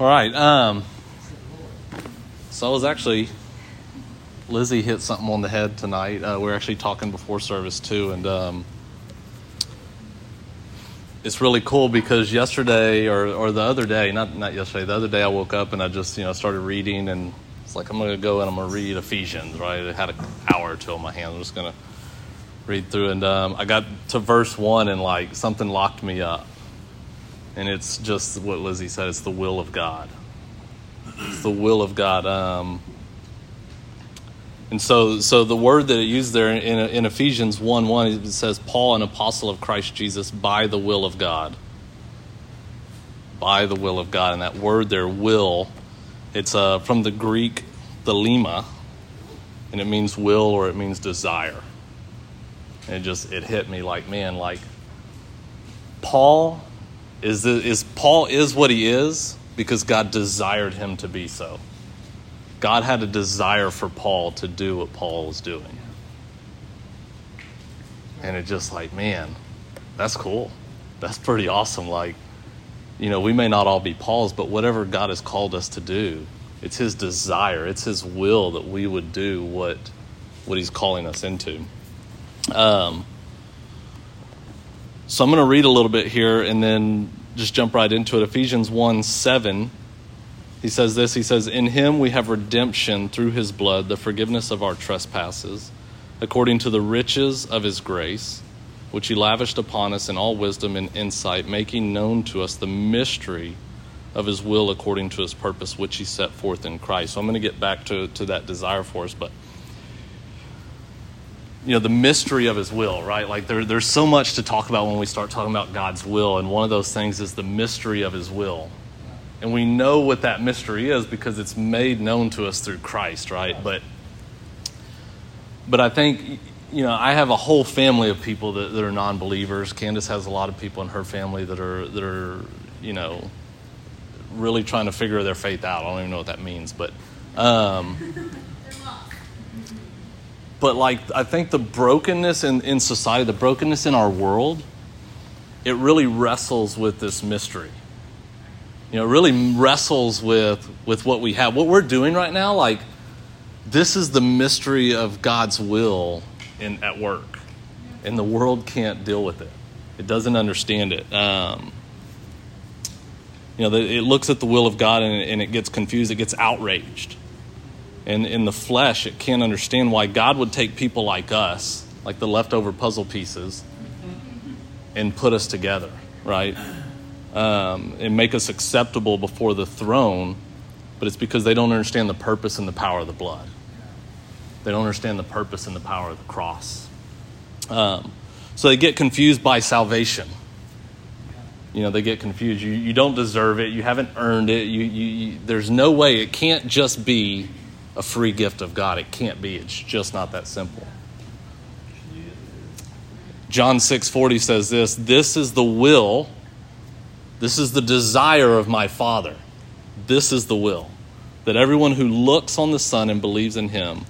All 0.00 0.06
right. 0.06 0.32
Um, 0.32 0.84
so 2.50 2.68
I 2.68 2.70
was 2.70 2.84
actually, 2.84 3.28
Lizzie 4.48 4.80
hit 4.80 5.00
something 5.00 5.28
on 5.28 5.40
the 5.40 5.48
head 5.48 5.76
tonight. 5.76 6.22
Uh, 6.22 6.38
we 6.38 6.44
were 6.44 6.54
actually 6.54 6.76
talking 6.76 7.10
before 7.10 7.40
service 7.40 7.80
too, 7.80 8.12
and 8.12 8.24
um, 8.24 8.64
it's 11.24 11.40
really 11.40 11.60
cool 11.60 11.88
because 11.88 12.32
yesterday 12.32 13.08
or, 13.08 13.26
or 13.26 13.50
the 13.50 13.62
other 13.62 13.86
day, 13.86 14.12
not 14.12 14.36
not 14.36 14.54
yesterday, 14.54 14.84
the 14.84 14.94
other 14.94 15.08
day 15.08 15.20
I 15.20 15.26
woke 15.26 15.52
up 15.52 15.72
and 15.72 15.82
I 15.82 15.88
just 15.88 16.16
you 16.16 16.22
know 16.22 16.32
started 16.32 16.60
reading 16.60 17.08
and 17.08 17.34
it's 17.64 17.74
like 17.74 17.90
I'm 17.90 17.98
to 17.98 18.16
go 18.16 18.40
and 18.40 18.48
I'm 18.48 18.54
to 18.54 18.72
read 18.72 18.96
Ephesians. 18.96 19.58
Right, 19.58 19.80
I 19.80 19.92
had 19.92 20.10
an 20.10 20.16
hour 20.54 20.74
or 20.74 20.76
two 20.76 20.92
on 20.92 21.02
my 21.02 21.10
hands. 21.10 21.34
I'm 21.34 21.40
just 21.40 21.56
to 21.72 21.76
read 22.68 22.88
through, 22.88 23.08
and 23.08 23.24
um, 23.24 23.56
I 23.58 23.64
got 23.64 23.84
to 24.10 24.20
verse 24.20 24.56
one 24.56 24.86
and 24.86 25.02
like 25.02 25.34
something 25.34 25.68
locked 25.68 26.04
me 26.04 26.20
up 26.20 26.46
and 27.58 27.68
it's 27.68 27.98
just 27.98 28.40
what 28.40 28.60
Lizzie 28.60 28.86
said. 28.86 29.08
It's 29.08 29.20
the 29.20 29.32
will 29.32 29.58
of 29.58 29.72
God. 29.72 30.08
It's 31.18 31.42
the 31.42 31.50
will 31.50 31.82
of 31.82 31.96
God. 31.96 32.24
Um, 32.24 32.80
and 34.70 34.80
so, 34.80 35.18
so 35.18 35.42
the 35.42 35.56
word 35.56 35.88
that 35.88 35.98
it 35.98 36.04
used 36.04 36.32
there 36.32 36.50
in, 36.50 36.78
in 36.78 37.04
Ephesians 37.04 37.58
1 37.60 37.88
1, 37.88 38.06
it 38.06 38.26
says, 38.28 38.60
Paul, 38.60 38.94
an 38.94 39.02
apostle 39.02 39.50
of 39.50 39.60
Christ 39.60 39.92
Jesus, 39.96 40.30
by 40.30 40.68
the 40.68 40.78
will 40.78 41.04
of 41.04 41.18
God. 41.18 41.56
By 43.40 43.66
the 43.66 43.74
will 43.74 43.98
of 43.98 44.12
God. 44.12 44.34
And 44.34 44.42
that 44.42 44.54
word 44.54 44.88
there, 44.88 45.08
will, 45.08 45.68
it's 46.34 46.54
uh, 46.54 46.78
from 46.78 47.02
the 47.02 47.10
Greek, 47.10 47.64
thelema, 48.04 48.66
and 49.72 49.80
it 49.80 49.86
means 49.86 50.16
will 50.16 50.42
or 50.42 50.68
it 50.68 50.76
means 50.76 51.00
desire. 51.00 51.60
And 52.86 52.98
it 52.98 53.00
just, 53.00 53.32
it 53.32 53.42
hit 53.42 53.68
me 53.68 53.82
like, 53.82 54.08
man, 54.08 54.36
like, 54.36 54.60
Paul 56.02 56.62
is, 57.22 57.44
is 57.44 57.82
Paul 57.82 58.26
is 58.26 58.54
what 58.54 58.70
he 58.70 58.88
is 58.88 59.36
because 59.56 59.84
God 59.84 60.10
desired 60.10 60.74
him 60.74 60.96
to 60.98 61.08
be 61.08 61.28
so. 61.28 61.58
God 62.60 62.84
had 62.84 63.02
a 63.02 63.06
desire 63.06 63.70
for 63.70 63.88
Paul 63.88 64.32
to 64.32 64.48
do 64.48 64.78
what 64.78 64.92
Paul 64.92 65.26
was 65.26 65.40
doing. 65.40 65.78
And 68.22 68.36
it 68.36 68.46
just 68.46 68.72
like, 68.72 68.92
man, 68.92 69.34
that's 69.96 70.16
cool. 70.16 70.50
That's 71.00 71.18
pretty 71.18 71.48
awesome. 71.48 71.88
Like, 71.88 72.16
you 72.98 73.10
know, 73.10 73.20
we 73.20 73.32
may 73.32 73.48
not 73.48 73.66
all 73.66 73.80
be 73.80 73.94
Paul's, 73.94 74.32
but 74.32 74.48
whatever 74.48 74.84
God 74.84 75.10
has 75.10 75.20
called 75.20 75.54
us 75.54 75.68
to 75.70 75.80
do, 75.80 76.26
it's 76.60 76.76
his 76.76 76.96
desire, 76.96 77.66
it's 77.66 77.84
his 77.84 78.04
will 78.04 78.52
that 78.52 78.64
we 78.64 78.86
would 78.86 79.12
do 79.12 79.44
what 79.44 79.78
what 80.46 80.58
he's 80.58 80.70
calling 80.70 81.06
us 81.06 81.22
into. 81.24 81.60
Um, 82.52 83.04
so 85.08 85.24
I'm 85.24 85.30
going 85.30 85.42
to 85.42 85.48
read 85.48 85.64
a 85.64 85.70
little 85.70 85.88
bit 85.88 86.08
here 86.08 86.42
and 86.42 86.62
then 86.62 87.10
just 87.34 87.54
jump 87.54 87.74
right 87.74 87.90
into 87.90 88.18
it. 88.18 88.22
Ephesians 88.22 88.70
1 88.70 89.02
7. 89.02 89.70
He 90.60 90.68
says 90.68 90.94
this 90.94 91.14
He 91.14 91.22
says, 91.22 91.46
In 91.46 91.68
him 91.68 91.98
we 91.98 92.10
have 92.10 92.28
redemption 92.28 93.08
through 93.08 93.30
his 93.30 93.50
blood, 93.50 93.88
the 93.88 93.96
forgiveness 93.96 94.50
of 94.50 94.62
our 94.62 94.74
trespasses, 94.74 95.70
according 96.20 96.58
to 96.58 96.70
the 96.70 96.82
riches 96.82 97.46
of 97.46 97.62
his 97.62 97.80
grace, 97.80 98.42
which 98.90 99.08
he 99.08 99.14
lavished 99.14 99.56
upon 99.56 99.94
us 99.94 100.10
in 100.10 100.18
all 100.18 100.36
wisdom 100.36 100.76
and 100.76 100.94
insight, 100.94 101.48
making 101.48 101.94
known 101.94 102.22
to 102.24 102.42
us 102.42 102.56
the 102.56 102.66
mystery 102.66 103.56
of 104.14 104.26
his 104.26 104.42
will 104.42 104.68
according 104.68 105.08
to 105.08 105.22
his 105.22 105.32
purpose, 105.32 105.78
which 105.78 105.96
he 105.96 106.04
set 106.04 106.32
forth 106.32 106.66
in 106.66 106.78
Christ. 106.78 107.14
So 107.14 107.20
I'm 107.20 107.26
going 107.26 107.32
to 107.32 107.40
get 107.40 107.58
back 107.58 107.86
to, 107.86 108.08
to 108.08 108.26
that 108.26 108.44
desire 108.44 108.82
for 108.82 109.04
us, 109.04 109.14
but 109.14 109.30
you 111.68 111.74
know 111.74 111.80
the 111.80 111.90
mystery 111.90 112.46
of 112.46 112.56
his 112.56 112.72
will 112.72 113.02
right? 113.02 113.28
Like 113.28 113.46
there, 113.46 113.62
there's 113.62 113.84
so 113.84 114.06
much 114.06 114.36
to 114.36 114.42
talk 114.42 114.70
about 114.70 114.86
when 114.86 114.96
we 114.96 115.04
start 115.04 115.30
talking 115.30 115.50
about 115.50 115.74
god's 115.74 116.04
will 116.04 116.38
and 116.38 116.50
one 116.50 116.64
of 116.64 116.70
those 116.70 116.94
things 116.94 117.20
is 117.20 117.34
the 117.34 117.42
mystery 117.42 118.00
of 118.02 118.14
his 118.14 118.30
will. 118.30 118.70
And 119.42 119.52
we 119.52 119.66
know 119.66 120.00
what 120.00 120.22
that 120.22 120.40
mystery 120.40 120.90
is 120.90 121.04
because 121.04 121.38
it's 121.38 121.58
made 121.58 122.00
known 122.00 122.30
to 122.30 122.46
us 122.46 122.60
through 122.60 122.78
christ 122.78 123.30
right? 123.30 123.54
But 123.62 123.82
but 125.68 125.78
i 125.78 125.90
think 125.90 126.40
you 126.72 126.84
know 126.84 126.92
i 126.92 127.12
have 127.12 127.28
a 127.28 127.36
whole 127.36 127.64
family 127.64 128.08
of 128.08 128.22
people 128.22 128.54
that, 128.54 128.72
that 128.72 128.82
are 128.82 128.90
non-believers. 128.90 129.74
Candace 129.74 130.06
has 130.06 130.24
a 130.24 130.30
lot 130.30 130.48
of 130.48 130.56
people 130.56 130.82
in 130.82 130.88
her 130.88 131.04
family 131.04 131.44
that 131.44 131.60
are 131.60 131.86
that 131.86 132.02
are 132.02 132.40
you 132.80 132.94
know 132.94 133.30
really 134.32 134.64
trying 134.64 134.86
to 134.86 134.92
figure 134.92 135.22
their 135.22 135.34
faith 135.34 135.64
out. 135.64 135.82
I 135.82 135.90
don't 135.90 135.98
even 135.98 136.10
know 136.12 136.16
what 136.16 136.26
that 136.28 136.40
means 136.40 136.72
but 136.72 136.92
um, 137.36 138.30
but 140.60 140.76
like 140.76 141.00
I 141.14 141.24
think 141.24 141.50
the 141.50 141.58
brokenness 141.58 142.44
in, 142.44 142.62
in 142.62 142.80
society, 142.80 143.24
the 143.24 143.32
brokenness 143.32 143.86
in 143.86 143.94
our 143.94 144.10
world, 144.10 144.62
it 145.64 145.74
really 145.74 146.06
wrestles 146.06 146.76
with 146.76 146.98
this 147.00 147.22
mystery. 147.22 147.70
You 148.90 148.98
know, 148.98 149.04
it 149.04 149.08
really 149.08 149.54
wrestles 149.56 150.22
with 150.22 150.68
with 150.86 151.04
what 151.04 151.20
we 151.20 151.34
have. 151.34 151.54
What 151.54 151.66
we're 151.66 151.82
doing 151.82 152.14
right 152.14 152.32
now, 152.32 152.54
like 152.54 152.80
this 153.66 153.96
is 153.96 154.10
the 154.10 154.20
mystery 154.20 154.94
of 154.94 155.22
God's 155.22 155.60
will 155.60 156.22
in 156.58 156.82
at 156.82 156.98
work. 156.98 157.38
And 158.04 158.18
the 158.18 158.24
world 158.24 158.64
can't 158.64 159.04
deal 159.04 159.22
with 159.24 159.40
it. 159.42 159.50
It 159.98 160.06
doesn't 160.06 160.36
understand 160.36 160.92
it. 160.92 161.12
Um, 161.12 161.72
you 163.58 163.68
know, 163.68 163.76
it 163.76 164.02
looks 164.02 164.30
at 164.30 164.38
the 164.38 164.46
will 164.46 164.66
of 164.66 164.78
God 164.78 165.02
and, 165.02 165.30
and 165.30 165.42
it 165.42 165.48
gets 165.48 165.68
confused, 165.68 166.12
it 166.12 166.14
gets 166.14 166.32
outraged 166.38 167.16
and 168.08 168.26
in 168.26 168.46
the 168.46 168.52
flesh, 168.52 169.06
it 169.06 169.18
can't 169.18 169.42
understand 169.42 169.92
why 169.92 170.06
God 170.06 170.38
would 170.38 170.50
take 170.50 170.76
people 170.76 171.04
like 171.04 171.30
us, 171.30 171.86
like 172.04 172.18
the 172.18 172.26
leftover 172.26 172.72
puzzle 172.72 173.04
pieces, 173.04 173.62
and 174.96 175.14
put 175.14 175.34
us 175.34 175.46
together, 175.46 175.92
right? 176.24 176.56
Um, 177.34 177.96
and 178.00 178.16
make 178.16 178.34
us 178.34 178.48
acceptable 178.48 179.18
before 179.18 179.52
the 179.52 179.66
throne, 179.66 180.36
but 180.98 181.06
it's 181.06 181.18
because 181.18 181.44
they 181.44 181.52
don't 181.52 181.70
understand 181.70 182.08
the 182.08 182.14
purpose 182.14 182.58
and 182.58 182.66
the 182.66 182.72
power 182.72 183.00
of 183.00 183.06
the 183.06 183.12
blood. 183.12 183.46
They 184.64 184.70
don't 184.70 184.80
understand 184.80 185.18
the 185.18 185.24
purpose 185.24 185.66
and 185.66 185.76
the 185.76 185.80
power 185.80 186.10
of 186.10 186.18
the 186.18 186.32
cross. 186.32 186.88
Um, 187.68 188.10
so 188.56 188.68
they 188.68 188.78
get 188.78 188.96
confused 188.96 189.42
by 189.42 189.60
salvation. 189.60 190.28
You 191.74 191.82
know, 191.82 191.90
they 191.90 192.00
get 192.00 192.20
confused. 192.20 192.62
You, 192.62 192.72
you 192.72 192.94
don't 192.94 193.14
deserve 193.14 193.60
it. 193.60 193.66
You 193.66 193.82
haven't 193.82 194.08
earned 194.16 194.48
it. 194.48 194.62
You, 194.62 194.82
you, 194.82 195.04
you, 195.04 195.38
there's 195.44 195.70
no 195.70 195.90
way. 195.90 196.22
It 196.22 196.32
can't 196.32 196.66
just 196.66 197.04
be 197.04 197.48
a 197.98 198.02
free 198.02 198.30
gift 198.30 198.62
of 198.62 198.74
God. 198.74 198.96
It 198.98 199.10
can't 199.10 199.42
be. 199.42 199.56
It's 199.56 199.76
just 199.76 200.14
not 200.14 200.30
that 200.32 200.46
simple. 200.46 200.86
John 203.50 203.78
6:40 203.78 204.40
says 204.40 204.70
this, 204.70 204.94
this 204.94 205.36
is 205.36 205.52
the 205.52 205.64
will, 205.64 206.28
this 207.40 207.58
is 207.58 207.72
the 207.72 207.80
desire 207.80 208.56
of 208.56 208.68
my 208.68 208.88
Father. 208.88 209.34
This 210.06 210.32
is 210.32 210.46
the 210.46 210.56
will 210.56 210.88
that 211.44 211.56
everyone 211.56 211.92
who 211.92 212.06
looks 212.08 212.58
on 212.58 212.70
the 212.70 212.78
Son 212.78 213.10
and 213.10 213.20
believes 213.20 213.56
in 213.56 213.70
him 213.70 214.04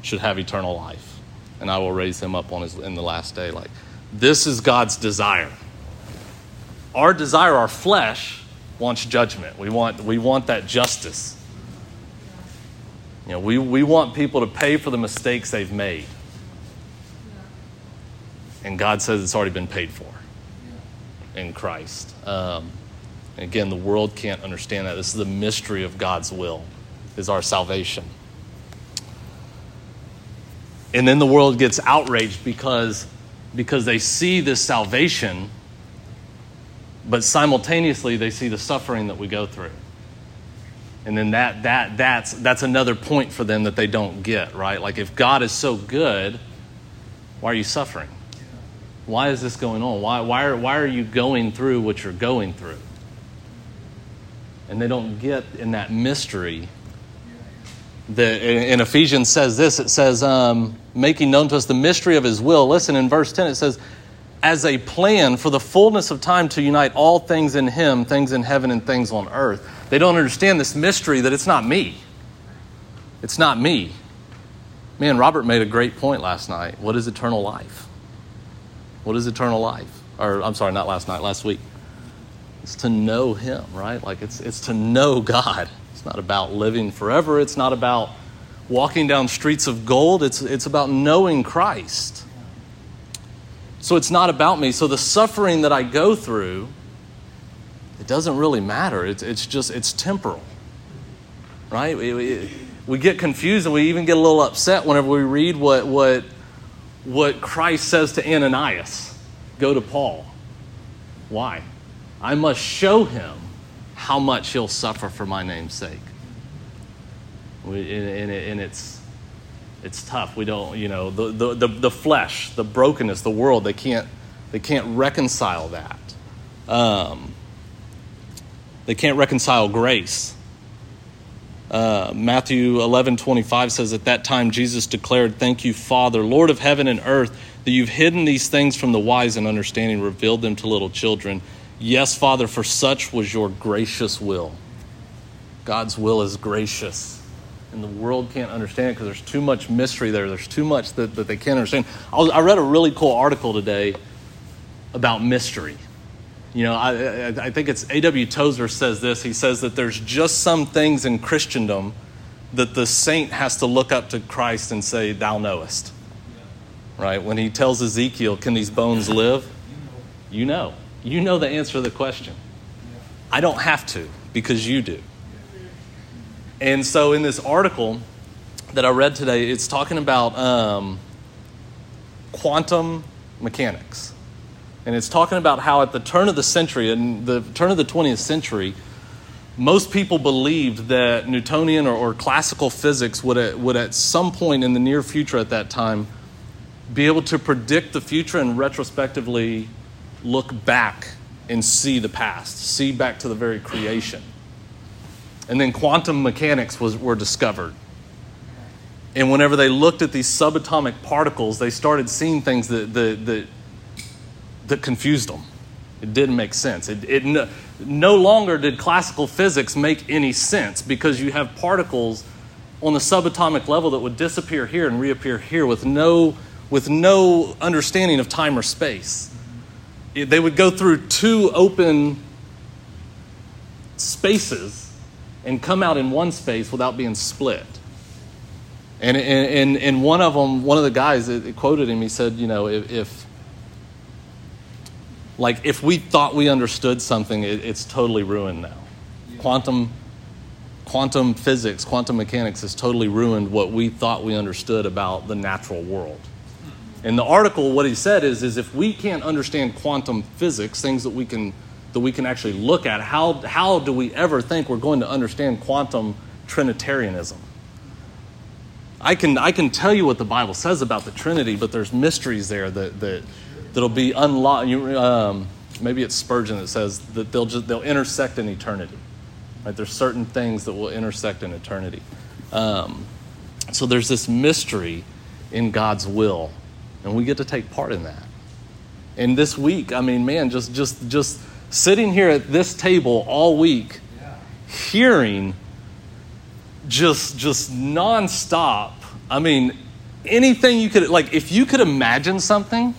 should 0.00 0.20
have 0.20 0.38
eternal 0.38 0.76
life. 0.76 1.18
And 1.60 1.70
I 1.70 1.78
will 1.78 1.92
raise 1.92 2.20
him 2.20 2.34
up 2.34 2.52
on 2.52 2.62
his 2.62 2.76
in 2.76 2.94
the 2.94 3.02
last 3.02 3.34
day 3.34 3.50
like 3.50 3.70
this 4.12 4.46
is 4.46 4.60
God's 4.60 4.96
desire. 4.96 5.52
Our 6.94 7.12
desire, 7.12 7.54
our 7.54 7.68
flesh 7.68 8.40
wants 8.78 9.04
judgment. 9.04 9.58
We 9.58 9.68
want 9.68 10.02
we 10.02 10.16
want 10.16 10.46
that 10.46 10.66
justice. 10.66 11.36
You 13.26 13.32
know, 13.32 13.40
we, 13.40 13.56
we 13.58 13.82
want 13.82 14.14
people 14.14 14.40
to 14.40 14.46
pay 14.46 14.76
for 14.76 14.90
the 14.90 14.98
mistakes 14.98 15.50
they've 15.50 15.72
made. 15.72 16.04
And 18.62 18.78
God 18.78 19.00
says 19.00 19.22
it's 19.22 19.34
already 19.34 19.50
been 19.50 19.66
paid 19.66 19.90
for 19.90 20.06
in 21.34 21.52
Christ. 21.52 22.14
Um, 22.26 22.70
again, 23.38 23.70
the 23.70 23.76
world 23.76 24.14
can't 24.14 24.42
understand 24.42 24.86
that. 24.86 24.94
This 24.94 25.08
is 25.08 25.14
the 25.14 25.24
mystery 25.24 25.84
of 25.84 25.96
God's 25.96 26.30
will, 26.30 26.64
is 27.16 27.28
our 27.28 27.42
salvation. 27.42 28.04
And 30.92 31.08
then 31.08 31.18
the 31.18 31.26
world 31.26 31.58
gets 31.58 31.80
outraged 31.80 32.44
because, 32.44 33.06
because 33.54 33.84
they 33.84 33.98
see 33.98 34.40
this 34.40 34.60
salvation, 34.60 35.50
but 37.08 37.24
simultaneously 37.24 38.16
they 38.16 38.30
see 38.30 38.48
the 38.48 38.58
suffering 38.58 39.08
that 39.08 39.16
we 39.16 39.28
go 39.28 39.46
through 39.46 39.70
and 41.06 41.16
then 41.16 41.32
that 41.32 41.62
that 41.64 41.96
that's 41.96 42.32
that's 42.32 42.62
another 42.62 42.94
point 42.94 43.32
for 43.32 43.44
them 43.44 43.64
that 43.64 43.76
they 43.76 43.86
don't 43.86 44.22
get 44.22 44.54
right? 44.54 44.80
Like 44.80 44.98
if 44.98 45.14
god 45.14 45.42
is 45.42 45.52
so 45.52 45.76
good 45.76 46.38
why 47.40 47.50
are 47.50 47.54
you 47.54 47.64
suffering? 47.64 48.08
Why 49.04 49.28
is 49.28 49.42
this 49.42 49.56
going 49.56 49.82
on? 49.82 50.00
Why 50.00 50.20
why 50.20 50.44
are, 50.44 50.56
why 50.56 50.78
are 50.78 50.86
you 50.86 51.04
going 51.04 51.52
through 51.52 51.82
what 51.82 52.02
you're 52.02 52.12
going 52.14 52.54
through? 52.54 52.78
And 54.70 54.80
they 54.80 54.88
don't 54.88 55.18
get 55.18 55.44
in 55.58 55.72
that 55.72 55.92
mystery. 55.92 56.68
That 58.10 58.40
in 58.42 58.80
ephesians 58.80 59.28
says 59.28 59.58
this 59.58 59.78
it 59.78 59.90
says 59.90 60.22
um, 60.22 60.78
making 60.94 61.30
known 61.30 61.48
to 61.48 61.56
us 61.56 61.66
the 61.66 61.74
mystery 61.74 62.16
of 62.16 62.24
his 62.24 62.40
will. 62.40 62.66
Listen 62.66 62.96
in 62.96 63.10
verse 63.10 63.30
10 63.30 63.48
it 63.48 63.56
says 63.56 63.78
as 64.44 64.64
a 64.64 64.78
plan 64.78 65.36
for 65.36 65.50
the 65.50 65.58
fullness 65.58 66.12
of 66.12 66.20
time 66.20 66.48
to 66.50 66.62
unite 66.62 66.94
all 66.94 67.18
things 67.18 67.56
in 67.56 67.66
him 67.66 68.04
things 68.04 68.30
in 68.30 68.42
heaven 68.42 68.70
and 68.70 68.86
things 68.86 69.10
on 69.10 69.28
earth 69.30 69.68
they 69.90 69.98
don't 69.98 70.16
understand 70.16 70.58
this 70.58 70.74
mystery 70.74 71.20
that 71.20 71.32
it's 71.32 71.46
not 71.46 71.64
me. 71.64 71.94
It's 73.22 73.38
not 73.38 73.60
me. 73.60 73.92
Man, 74.98 75.18
Robert 75.18 75.44
made 75.44 75.62
a 75.62 75.66
great 75.66 75.96
point 75.98 76.20
last 76.20 76.48
night. 76.48 76.80
What 76.80 76.96
is 76.96 77.06
eternal 77.06 77.42
life? 77.42 77.86
What 79.04 79.16
is 79.16 79.26
eternal 79.26 79.60
life? 79.60 80.02
Or, 80.18 80.42
I'm 80.42 80.54
sorry, 80.54 80.72
not 80.72 80.86
last 80.86 81.08
night, 81.08 81.22
last 81.22 81.44
week. 81.44 81.60
It's 82.62 82.76
to 82.76 82.88
know 82.88 83.34
Him, 83.34 83.64
right? 83.72 84.02
Like 84.02 84.22
it's, 84.22 84.40
it's 84.40 84.62
to 84.62 84.74
know 84.74 85.20
God. 85.20 85.68
It's 85.92 86.04
not 86.04 86.18
about 86.18 86.52
living 86.52 86.90
forever. 86.90 87.38
It's 87.40 87.56
not 87.56 87.72
about 87.72 88.10
walking 88.68 89.06
down 89.06 89.28
streets 89.28 89.66
of 89.66 89.84
gold. 89.86 90.22
It's, 90.22 90.42
it's 90.42 90.66
about 90.66 90.90
knowing 90.90 91.42
Christ. 91.42 92.23
So 93.84 93.96
it's 93.96 94.10
not 94.10 94.30
about 94.30 94.58
me. 94.58 94.72
So 94.72 94.86
the 94.86 94.96
suffering 94.96 95.60
that 95.60 95.70
I 95.70 95.82
go 95.82 96.16
through, 96.16 96.68
it 98.00 98.06
doesn't 98.06 98.38
really 98.38 98.62
matter. 98.62 99.04
It's, 99.04 99.22
it's 99.22 99.46
just, 99.46 99.70
it's 99.70 99.92
temporal, 99.92 100.40
right? 101.68 101.94
We, 101.94 102.48
we, 102.86 102.96
get 102.96 103.18
confused 103.18 103.66
and 103.66 103.74
we 103.74 103.90
even 103.90 104.06
get 104.06 104.16
a 104.16 104.20
little 104.20 104.40
upset 104.40 104.86
whenever 104.86 105.08
we 105.08 105.20
read 105.20 105.56
what, 105.56 105.86
what, 105.86 106.24
what 107.04 107.42
Christ 107.42 107.86
says 107.86 108.14
to 108.14 108.26
Ananias 108.26 109.18
go 109.58 109.74
to 109.74 109.82
Paul. 109.82 110.24
Why? 111.28 111.62
I 112.22 112.36
must 112.36 112.60
show 112.62 113.04
him 113.04 113.36
how 113.96 114.18
much 114.18 114.52
he'll 114.54 114.66
suffer 114.66 115.10
for 115.10 115.26
my 115.26 115.42
name's 115.42 115.74
sake. 115.74 116.00
And, 117.66 118.60
it's, 118.62 119.03
it's 119.84 120.02
tough. 120.02 120.36
We 120.36 120.44
don't, 120.44 120.78
you 120.78 120.88
know, 120.88 121.10
the, 121.10 121.30
the, 121.30 121.54
the, 121.54 121.68
the, 121.68 121.90
flesh, 121.90 122.50
the 122.50 122.64
brokenness, 122.64 123.20
the 123.20 123.30
world, 123.30 123.64
they 123.64 123.72
can't, 123.72 124.08
they 124.50 124.58
can't 124.58 124.96
reconcile 124.96 125.68
that. 125.68 125.98
Um, 126.66 127.34
they 128.86 128.94
can't 128.94 129.18
reconcile 129.18 129.68
grace. 129.68 130.34
Uh, 131.70 132.12
Matthew 132.14 132.80
11 132.80 133.16
25 133.16 133.72
says, 133.72 133.92
At 133.92 134.04
that 134.04 134.24
time, 134.24 134.50
Jesus 134.50 134.86
declared, 134.86 135.36
Thank 135.38 135.64
you, 135.64 135.74
Father, 135.74 136.22
Lord 136.22 136.50
of 136.50 136.58
heaven 136.58 136.88
and 136.88 137.00
earth, 137.04 137.36
that 137.64 137.70
you've 137.70 137.88
hidden 137.88 138.24
these 138.24 138.48
things 138.48 138.76
from 138.76 138.92
the 138.92 138.98
wise 138.98 139.36
and 139.36 139.46
understanding, 139.46 140.00
revealed 140.00 140.42
them 140.42 140.56
to 140.56 140.66
little 140.66 140.90
children. 140.90 141.42
Yes, 141.78 142.16
Father, 142.16 142.46
for 142.46 142.62
such 142.62 143.12
was 143.12 143.32
your 143.32 143.48
gracious 143.48 144.20
will. 144.20 144.54
God's 145.64 145.98
will 145.98 146.22
is 146.22 146.36
gracious. 146.36 147.23
And 147.74 147.82
the 147.82 147.88
world 147.88 148.30
can't 148.32 148.52
understand 148.52 148.90
it 148.90 148.92
because 148.92 149.06
there's 149.06 149.20
too 149.20 149.40
much 149.40 149.68
mystery 149.68 150.12
there. 150.12 150.28
There's 150.28 150.46
too 150.46 150.64
much 150.64 150.92
that, 150.92 151.16
that 151.16 151.26
they 151.26 151.36
can't 151.36 151.58
understand. 151.58 151.86
I, 152.12 152.16
was, 152.18 152.30
I 152.30 152.40
read 152.40 152.56
a 152.56 152.62
really 152.62 152.92
cool 152.92 153.10
article 153.10 153.52
today 153.52 153.96
about 154.92 155.24
mystery. 155.24 155.76
You 156.52 156.62
know, 156.62 156.74
I, 156.76 156.92
I, 156.92 157.26
I 157.46 157.50
think 157.50 157.68
it's 157.68 157.84
A.W. 157.90 158.26
Tozer 158.26 158.68
says 158.68 159.00
this. 159.00 159.24
He 159.24 159.32
says 159.32 159.60
that 159.62 159.74
there's 159.74 159.98
just 159.98 160.38
some 160.38 160.66
things 160.66 161.04
in 161.04 161.18
Christendom 161.18 161.94
that 162.52 162.76
the 162.76 162.86
saint 162.86 163.32
has 163.32 163.56
to 163.56 163.66
look 163.66 163.90
up 163.90 164.10
to 164.10 164.20
Christ 164.20 164.70
and 164.70 164.84
say, 164.84 165.10
Thou 165.10 165.38
knowest. 165.38 165.92
Right? 166.96 167.20
When 167.20 167.38
he 167.38 167.50
tells 167.50 167.82
Ezekiel, 167.82 168.36
Can 168.36 168.54
these 168.54 168.70
bones 168.70 169.10
live? 169.10 169.50
You 170.30 170.46
know. 170.46 170.74
You 171.02 171.20
know 171.20 171.38
the 171.38 171.48
answer 171.48 171.72
to 171.72 171.80
the 171.80 171.90
question. 171.90 172.34
I 173.32 173.40
don't 173.40 173.60
have 173.60 173.84
to 173.86 174.08
because 174.32 174.64
you 174.64 174.80
do. 174.80 175.02
And 176.60 176.86
so, 176.86 177.12
in 177.12 177.22
this 177.22 177.40
article 177.40 178.00
that 178.74 178.84
I 178.84 178.90
read 178.90 179.16
today, 179.16 179.50
it's 179.50 179.66
talking 179.66 179.98
about 179.98 180.36
um, 180.38 180.98
quantum 182.32 183.04
mechanics. 183.40 184.12
And 184.86 184.94
it's 184.94 185.08
talking 185.08 185.38
about 185.38 185.60
how 185.60 185.82
at 185.82 185.92
the 185.92 186.00
turn 186.00 186.28
of 186.28 186.36
the 186.36 186.42
century, 186.42 186.90
in 186.90 187.24
the 187.24 187.40
turn 187.54 187.70
of 187.70 187.76
the 187.76 187.84
20th 187.84 188.18
century, 188.18 188.74
most 189.56 189.90
people 189.90 190.18
believed 190.18 190.88
that 190.88 191.28
Newtonian 191.28 191.86
or, 191.86 191.94
or 191.94 192.14
classical 192.14 192.70
physics 192.70 193.22
would 193.24 193.38
at, 193.38 193.58
would 193.58 193.76
at 193.76 193.94
some 193.94 194.30
point 194.30 194.62
in 194.62 194.74
the 194.74 194.80
near 194.80 195.02
future 195.02 195.38
at 195.38 195.50
that 195.50 195.70
time 195.70 196.06
be 196.92 197.06
able 197.06 197.22
to 197.22 197.38
predict 197.38 197.92
the 197.92 198.00
future 198.00 198.38
and 198.38 198.58
retrospectively 198.58 199.68
look 200.22 200.64
back 200.64 201.08
and 201.48 201.64
see 201.64 201.98
the 201.98 202.08
past, 202.08 202.58
see 202.58 202.92
back 202.92 203.18
to 203.20 203.28
the 203.28 203.34
very 203.34 203.60
creation. 203.60 204.22
And 205.48 205.60
then 205.60 205.72
quantum 205.72 206.22
mechanics 206.22 206.80
was, 206.80 206.96
were 206.96 207.14
discovered. 207.14 207.74
And 209.14 209.30
whenever 209.30 209.56
they 209.56 209.68
looked 209.68 210.02
at 210.02 210.10
these 210.12 210.26
subatomic 210.26 211.02
particles, 211.02 211.58
they 211.58 211.70
started 211.70 212.08
seeing 212.08 212.42
things 212.42 212.68
that, 212.68 212.94
that, 212.94 213.26
that 213.26 213.46
that 214.68 214.82
confused 214.82 215.28
them. 215.28 215.42
It 216.02 216.12
didn't 216.12 216.36
make 216.36 216.54
sense. 216.54 216.88
It, 216.88 217.08
it 217.08 217.24
no, 217.24 217.48
no 217.80 218.16
longer 218.16 218.58
did 218.58 218.78
classical 218.78 219.26
physics 219.26 219.76
make 219.76 220.08
any 220.10 220.32
sense 220.32 220.82
because 220.82 221.20
you 221.20 221.32
have 221.32 221.54
particles 221.56 222.24
on 222.82 222.92
the 222.92 222.98
subatomic 222.98 223.68
level 223.68 223.90
that 223.90 224.00
would 224.00 224.16
disappear 224.16 224.66
here 224.66 224.86
and 224.86 225.00
reappear 225.00 225.38
here 225.38 225.64
with 225.64 225.84
no, 225.84 226.36
with 226.70 226.90
no 226.90 227.56
understanding 227.60 228.20
of 228.20 228.28
time 228.28 228.58
or 228.58 228.62
space. 228.62 229.34
It, 230.14 230.28
they 230.28 230.40
would 230.40 230.56
go 230.56 230.70
through 230.70 231.06
two 231.06 231.50
open 231.54 232.18
spaces 233.96 234.83
and 235.44 235.62
come 235.62 235.82
out 235.82 235.96
in 235.96 236.10
one 236.10 236.32
space 236.32 236.72
without 236.72 236.96
being 236.96 237.14
split. 237.14 237.66
And 239.00 239.16
in, 239.16 239.76
in, 239.76 240.00
one 240.02 240.22
of 240.22 240.34
them, 240.34 240.62
one 240.62 240.78
of 240.78 240.84
the 240.84 240.90
guys 240.90 241.26
that 241.26 241.56
quoted 241.56 241.88
him, 241.88 242.00
he 242.00 242.08
said, 242.08 242.34
You 242.34 242.46
know, 242.46 242.68
if, 242.68 242.90
if 242.90 243.26
like 245.36 245.60
if 245.64 245.82
we 245.82 245.98
thought 245.98 246.34
we 246.34 246.48
understood 246.48 247.02
something, 247.02 247.42
it, 247.42 247.64
it's 247.64 247.84
totally 247.84 248.22
ruined 248.22 248.62
now. 248.62 248.76
Quantum, 249.38 249.90
quantum 250.84 251.34
physics, 251.34 251.84
quantum 251.84 252.16
mechanics 252.16 252.62
has 252.62 252.74
totally 252.74 253.08
ruined 253.08 253.50
what 253.50 253.72
we 253.72 253.88
thought 253.88 254.24
we 254.24 254.34
understood 254.34 254.86
about 254.86 255.28
the 255.28 255.34
natural 255.34 255.82
world. 255.82 256.20
In 257.02 257.16
the 257.16 257.24
article, 257.24 257.72
what 257.72 257.84
he 257.84 257.94
said 257.94 258.24
is, 258.24 258.42
is 258.42 258.56
if 258.56 258.74
we 258.74 258.94
can't 258.94 259.22
understand 259.22 259.74
quantum 259.74 260.22
physics, 260.22 260.80
things 260.80 261.02
that 261.02 261.10
we 261.10 261.26
can 261.26 261.52
that 261.94 262.00
we 262.00 262.12
can 262.12 262.26
actually 262.26 262.52
look 262.52 262.84
at, 262.84 263.00
how, 263.00 263.32
how 263.32 263.78
do 263.78 263.92
we 263.92 264.12
ever 264.14 264.42
think 264.42 264.68
we're 264.68 264.76
going 264.76 265.00
to 265.00 265.08
understand 265.08 265.60
quantum 265.60 266.14
Trinitarianism? 266.46 267.38
I 269.00 269.14
can, 269.14 269.38
I 269.38 269.52
can 269.52 269.70
tell 269.70 269.94
you 269.94 270.04
what 270.04 270.18
the 270.18 270.24
Bible 270.24 270.54
says 270.54 270.82
about 270.82 271.04
the 271.04 271.10
Trinity, 271.10 271.56
but 271.56 271.72
there's 271.72 271.92
mysteries 271.92 272.48
there 272.48 272.70
that, 272.70 273.00
that, 273.00 273.22
that'll 273.72 273.88
be 273.88 274.12
unlocked. 274.12 274.68
Um, 274.70 275.48
maybe 275.80 276.02
it's 276.02 276.14
Spurgeon 276.14 276.58
that 276.58 276.68
says 276.68 277.00
that 277.14 277.32
they'll 277.32 277.46
just 277.46 277.66
they'll 277.66 277.82
intersect 277.82 278.38
in 278.38 278.48
eternity. 278.48 278.98
Right? 279.64 279.76
There's 279.76 279.92
certain 279.92 280.24
things 280.24 280.64
that 280.64 280.72
will 280.72 280.90
intersect 280.90 281.42
in 281.42 281.52
eternity. 281.52 282.02
Um, 282.52 283.04
so 283.72 283.86
there's 283.86 284.08
this 284.08 284.28
mystery 284.28 285.04
in 285.52 285.70
God's 285.70 286.06
will, 286.06 286.50
and 287.02 287.14
we 287.14 287.24
get 287.24 287.36
to 287.38 287.44
take 287.44 287.70
part 287.70 287.92
in 287.92 288.04
that. 288.04 288.22
And 289.16 289.36
this 289.36 289.56
week, 289.56 289.92
I 289.92 290.00
mean, 290.00 290.24
man, 290.24 290.50
just 290.50 290.74
just 290.74 291.08
just 291.08 291.40
sitting 291.70 292.12
here 292.12 292.28
at 292.28 292.50
this 292.50 292.74
table 292.74 293.24
all 293.28 293.58
week, 293.58 294.00
yeah. 294.20 294.36
hearing 294.68 295.54
just 296.88 297.38
just 297.38 297.72
nonstop. 297.72 298.92
I 299.30 299.38
mean, 299.38 299.76
anything 300.24 300.78
you 300.78 300.90
could 300.90 301.08
like 301.08 301.32
if 301.32 301.50
you 301.50 301.66
could 301.66 301.80
imagine 301.80 302.40
something 302.40 302.94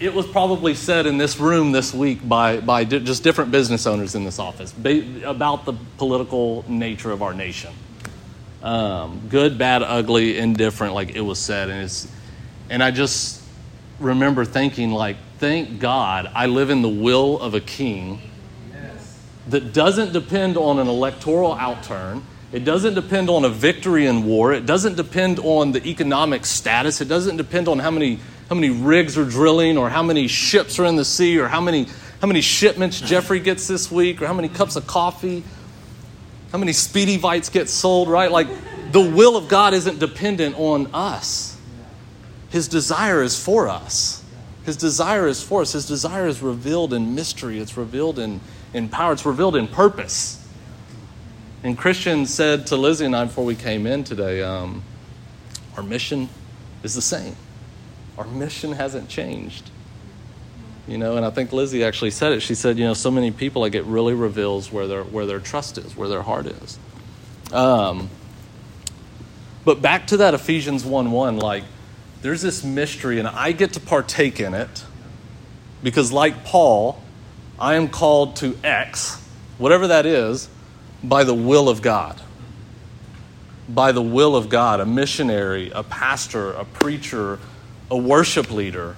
it 0.00 0.14
was 0.14 0.26
probably 0.26 0.74
said 0.74 1.06
in 1.06 1.18
this 1.18 1.40
room 1.40 1.72
this 1.72 1.92
week 1.92 2.26
by, 2.26 2.60
by 2.60 2.84
di- 2.84 3.00
just 3.00 3.24
different 3.24 3.50
business 3.50 3.86
owners 3.86 4.14
in 4.14 4.24
this 4.24 4.38
office 4.38 4.72
ba- 4.72 5.04
about 5.24 5.64
the 5.64 5.72
political 5.96 6.64
nature 6.68 7.10
of 7.10 7.22
our 7.22 7.34
nation. 7.34 7.72
Um, 8.62 9.22
good, 9.28 9.58
bad, 9.58 9.82
ugly, 9.82 10.38
indifferent, 10.38 10.94
like 10.94 11.16
it 11.16 11.20
was 11.20 11.38
said. 11.38 11.68
And, 11.68 11.82
it's, 11.82 12.08
and 12.70 12.82
I 12.82 12.90
just 12.90 13.37
remember 13.98 14.44
thinking, 14.44 14.90
like, 14.90 15.16
thank 15.38 15.80
God 15.80 16.30
I 16.34 16.46
live 16.46 16.70
in 16.70 16.82
the 16.82 16.88
will 16.88 17.40
of 17.40 17.54
a 17.54 17.60
king 17.60 18.20
that 19.48 19.72
doesn't 19.72 20.12
depend 20.12 20.56
on 20.56 20.78
an 20.78 20.88
electoral 20.88 21.54
outturn. 21.54 22.22
It 22.52 22.64
doesn't 22.64 22.94
depend 22.94 23.30
on 23.30 23.44
a 23.44 23.48
victory 23.48 24.06
in 24.06 24.24
war. 24.24 24.52
It 24.52 24.66
doesn't 24.66 24.96
depend 24.96 25.38
on 25.40 25.72
the 25.72 25.86
economic 25.86 26.46
status. 26.46 27.00
It 27.00 27.08
doesn't 27.08 27.36
depend 27.36 27.68
on 27.68 27.78
how 27.78 27.90
many 27.90 28.20
how 28.48 28.54
many 28.54 28.70
rigs 28.70 29.18
are 29.18 29.24
drilling 29.24 29.76
or 29.76 29.90
how 29.90 30.02
many 30.02 30.26
ships 30.26 30.78
are 30.78 30.86
in 30.86 30.96
the 30.96 31.04
sea 31.04 31.38
or 31.38 31.48
how 31.48 31.60
many, 31.60 31.86
how 32.20 32.26
many 32.26 32.40
shipments 32.40 33.00
Jeffrey 33.00 33.40
gets 33.40 33.66
this 33.66 33.92
week 33.92 34.22
or 34.22 34.26
how 34.26 34.32
many 34.32 34.48
cups 34.48 34.76
of 34.76 34.86
coffee, 34.86 35.44
how 36.50 36.58
many 36.58 36.72
Speedy 36.72 37.18
Vites 37.18 37.50
get 37.50 37.68
sold, 37.68 38.08
right? 38.08 38.30
Like 38.30 38.48
the 38.90 39.02
will 39.02 39.36
of 39.36 39.48
God 39.48 39.74
isn't 39.74 39.98
dependent 39.98 40.58
on 40.58 40.88
us. 40.94 41.47
His 42.50 42.68
desire 42.68 43.22
is 43.22 43.42
for 43.42 43.68
us. 43.68 44.24
His 44.64 44.76
desire 44.76 45.26
is 45.26 45.42
for 45.42 45.62
us. 45.62 45.72
His 45.72 45.86
desire 45.86 46.26
is 46.26 46.42
revealed 46.42 46.92
in 46.92 47.14
mystery, 47.14 47.58
it's 47.58 47.76
revealed 47.76 48.18
in, 48.18 48.40
in 48.74 48.88
power, 48.88 49.12
it's 49.12 49.26
revealed 49.26 49.56
in 49.56 49.68
purpose. 49.68 50.34
And 51.62 51.76
Christian 51.76 52.26
said 52.26 52.66
to 52.68 52.76
Lizzie 52.76 53.04
and 53.04 53.16
I 53.16 53.24
before 53.24 53.44
we 53.44 53.54
came 53.54 53.86
in 53.86 54.04
today, 54.04 54.42
um, 54.42 54.82
our 55.76 55.82
mission 55.82 56.28
is 56.82 56.94
the 56.94 57.02
same 57.02 57.34
our 58.18 58.26
mission 58.26 58.72
hasn't 58.72 59.08
changed. 59.08 59.70
You 60.88 60.98
know, 60.98 61.16
and 61.16 61.24
I 61.24 61.30
think 61.30 61.52
Lizzie 61.52 61.84
actually 61.84 62.10
said 62.10 62.32
it. 62.32 62.40
She 62.40 62.54
said, 62.54 62.78
you 62.78 62.84
know, 62.84 62.94
so 62.94 63.10
many 63.10 63.30
people, 63.30 63.62
like 63.62 63.74
it 63.74 63.84
really 63.84 64.14
reveals 64.14 64.72
where 64.72 64.86
their 64.86 65.04
where 65.04 65.26
their 65.26 65.38
trust 65.38 65.78
is, 65.78 65.96
where 65.96 66.08
their 66.08 66.22
heart 66.22 66.46
is. 66.46 66.78
Um, 67.52 68.10
but 69.64 69.80
back 69.80 70.06
to 70.08 70.16
that 70.18 70.34
Ephesians 70.34 70.84
1 70.84 71.10
1, 71.10 71.36
like 71.36 71.62
there's 72.22 72.42
this 72.42 72.64
mystery, 72.64 73.18
and 73.18 73.28
I 73.28 73.52
get 73.52 73.74
to 73.74 73.80
partake 73.80 74.40
in 74.40 74.54
it 74.54 74.84
because, 75.82 76.10
like 76.10 76.44
Paul, 76.44 77.00
I 77.58 77.74
am 77.74 77.88
called 77.88 78.36
to 78.36 78.56
X, 78.64 79.20
whatever 79.58 79.88
that 79.88 80.06
is, 80.06 80.48
by 81.02 81.24
the 81.24 81.34
will 81.34 81.68
of 81.68 81.82
God. 81.82 82.20
By 83.68 83.92
the 83.92 84.02
will 84.02 84.34
of 84.34 84.48
God, 84.48 84.80
a 84.80 84.86
missionary, 84.86 85.70
a 85.74 85.82
pastor, 85.82 86.52
a 86.52 86.64
preacher, 86.64 87.38
a 87.90 87.96
worship 87.96 88.50
leader, 88.50 88.96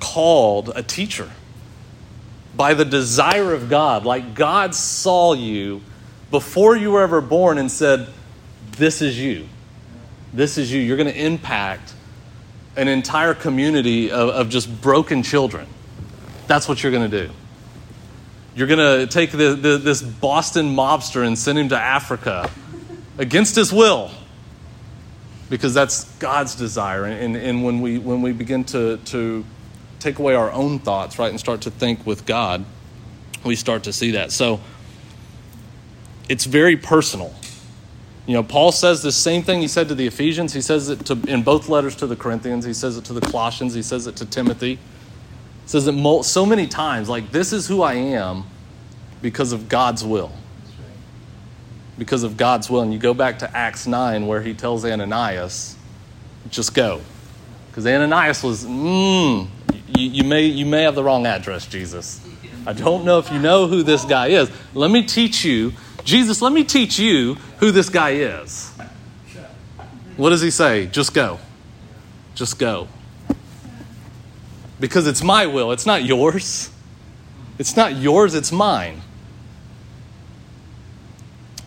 called 0.00 0.72
a 0.74 0.82
teacher. 0.82 1.30
By 2.54 2.74
the 2.74 2.84
desire 2.84 3.54
of 3.54 3.70
God, 3.70 4.04
like 4.04 4.34
God 4.34 4.74
saw 4.74 5.32
you 5.32 5.80
before 6.30 6.76
you 6.76 6.90
were 6.90 7.02
ever 7.02 7.20
born 7.20 7.56
and 7.56 7.70
said, 7.70 8.08
This 8.72 9.00
is 9.00 9.18
you. 9.18 9.48
This 10.32 10.58
is 10.58 10.72
you. 10.72 10.80
You're 10.80 10.96
going 10.96 11.12
to 11.12 11.20
impact 11.20 11.94
an 12.76 12.88
entire 12.88 13.34
community 13.34 14.10
of, 14.10 14.30
of 14.30 14.48
just 14.48 14.80
broken 14.80 15.22
children. 15.22 15.66
That's 16.46 16.68
what 16.68 16.82
you're 16.82 16.92
going 16.92 17.10
to 17.10 17.26
do. 17.26 17.32
You're 18.54 18.66
going 18.66 18.78
to 19.00 19.06
take 19.06 19.30
the, 19.30 19.54
the, 19.54 19.78
this 19.78 20.02
Boston 20.02 20.74
mobster 20.74 21.26
and 21.26 21.38
send 21.38 21.58
him 21.58 21.68
to 21.70 21.78
Africa 21.78 22.50
against 23.18 23.56
his 23.56 23.72
will 23.72 24.10
because 25.48 25.74
that's 25.74 26.04
God's 26.16 26.54
desire. 26.54 27.04
And, 27.04 27.36
and 27.36 27.62
when, 27.62 27.80
we, 27.80 27.98
when 27.98 28.22
we 28.22 28.32
begin 28.32 28.64
to, 28.64 28.96
to 28.96 29.44
take 30.00 30.18
away 30.18 30.34
our 30.34 30.50
own 30.50 30.78
thoughts, 30.78 31.18
right, 31.18 31.30
and 31.30 31.38
start 31.38 31.62
to 31.62 31.70
think 31.70 32.06
with 32.06 32.24
God, 32.24 32.64
we 33.44 33.54
start 33.54 33.84
to 33.84 33.92
see 33.92 34.12
that. 34.12 34.32
So 34.32 34.60
it's 36.28 36.44
very 36.44 36.76
personal. 36.76 37.34
You 38.26 38.34
know, 38.34 38.42
Paul 38.42 38.70
says 38.70 39.02
the 39.02 39.10
same 39.10 39.42
thing 39.42 39.60
he 39.60 39.68
said 39.68 39.88
to 39.88 39.94
the 39.94 40.06
Ephesians. 40.06 40.52
He 40.52 40.60
says 40.60 40.88
it 40.88 41.06
to, 41.06 41.14
in 41.26 41.42
both 41.42 41.68
letters 41.68 41.96
to 41.96 42.06
the 42.06 42.14
Corinthians. 42.14 42.64
He 42.64 42.72
says 42.72 42.96
it 42.96 43.04
to 43.06 43.12
the 43.12 43.20
Colossians. 43.20 43.74
He 43.74 43.82
says 43.82 44.06
it 44.06 44.14
to 44.16 44.26
Timothy 44.26 44.76
He 44.76 44.78
says 45.66 45.88
it 45.88 46.24
so 46.24 46.46
many 46.46 46.68
times 46.68 47.08
like 47.08 47.32
this 47.32 47.52
is 47.52 47.66
who 47.66 47.82
I 47.82 47.94
am 47.94 48.44
because 49.20 49.52
of 49.52 49.68
God's 49.68 50.04
will. 50.04 50.30
Because 51.98 52.22
of 52.22 52.36
God's 52.36 52.70
will. 52.70 52.82
And 52.82 52.92
you 52.92 52.98
go 52.98 53.12
back 53.12 53.40
to 53.40 53.56
Acts 53.56 53.86
9 53.86 54.26
where 54.26 54.40
he 54.40 54.54
tells 54.54 54.84
Ananias, 54.84 55.76
just 56.48 56.74
go. 56.74 57.00
Because 57.68 57.86
Ananias 57.86 58.42
was, 58.44 58.64
mm, 58.64 59.48
you, 59.96 60.08
you, 60.08 60.24
may, 60.24 60.44
you 60.44 60.66
may 60.66 60.82
have 60.82 60.94
the 60.94 61.02
wrong 61.02 61.26
address, 61.26 61.66
Jesus. 61.66 62.20
I 62.66 62.72
don't 62.72 63.04
know 63.04 63.18
if 63.18 63.32
you 63.32 63.40
know 63.40 63.66
who 63.66 63.82
this 63.82 64.04
guy 64.04 64.28
is. 64.28 64.48
Let 64.74 64.92
me 64.92 65.04
teach 65.04 65.44
you. 65.44 65.72
Jesus, 66.04 66.42
let 66.42 66.52
me 66.52 66.64
teach 66.64 66.98
you 66.98 67.34
who 67.58 67.70
this 67.70 67.88
guy 67.88 68.10
is. 68.10 68.70
What 70.16 70.30
does 70.30 70.42
he 70.42 70.50
say? 70.50 70.86
Just 70.86 71.14
go. 71.14 71.38
Just 72.34 72.58
go 72.58 72.88
because 74.82 75.06
it's 75.06 75.22
my 75.22 75.46
will, 75.46 75.70
it's 75.70 75.86
not 75.86 76.04
yours. 76.04 76.68
It's 77.56 77.76
not 77.76 77.94
yours, 77.94 78.34
it's 78.34 78.50
mine. 78.50 79.00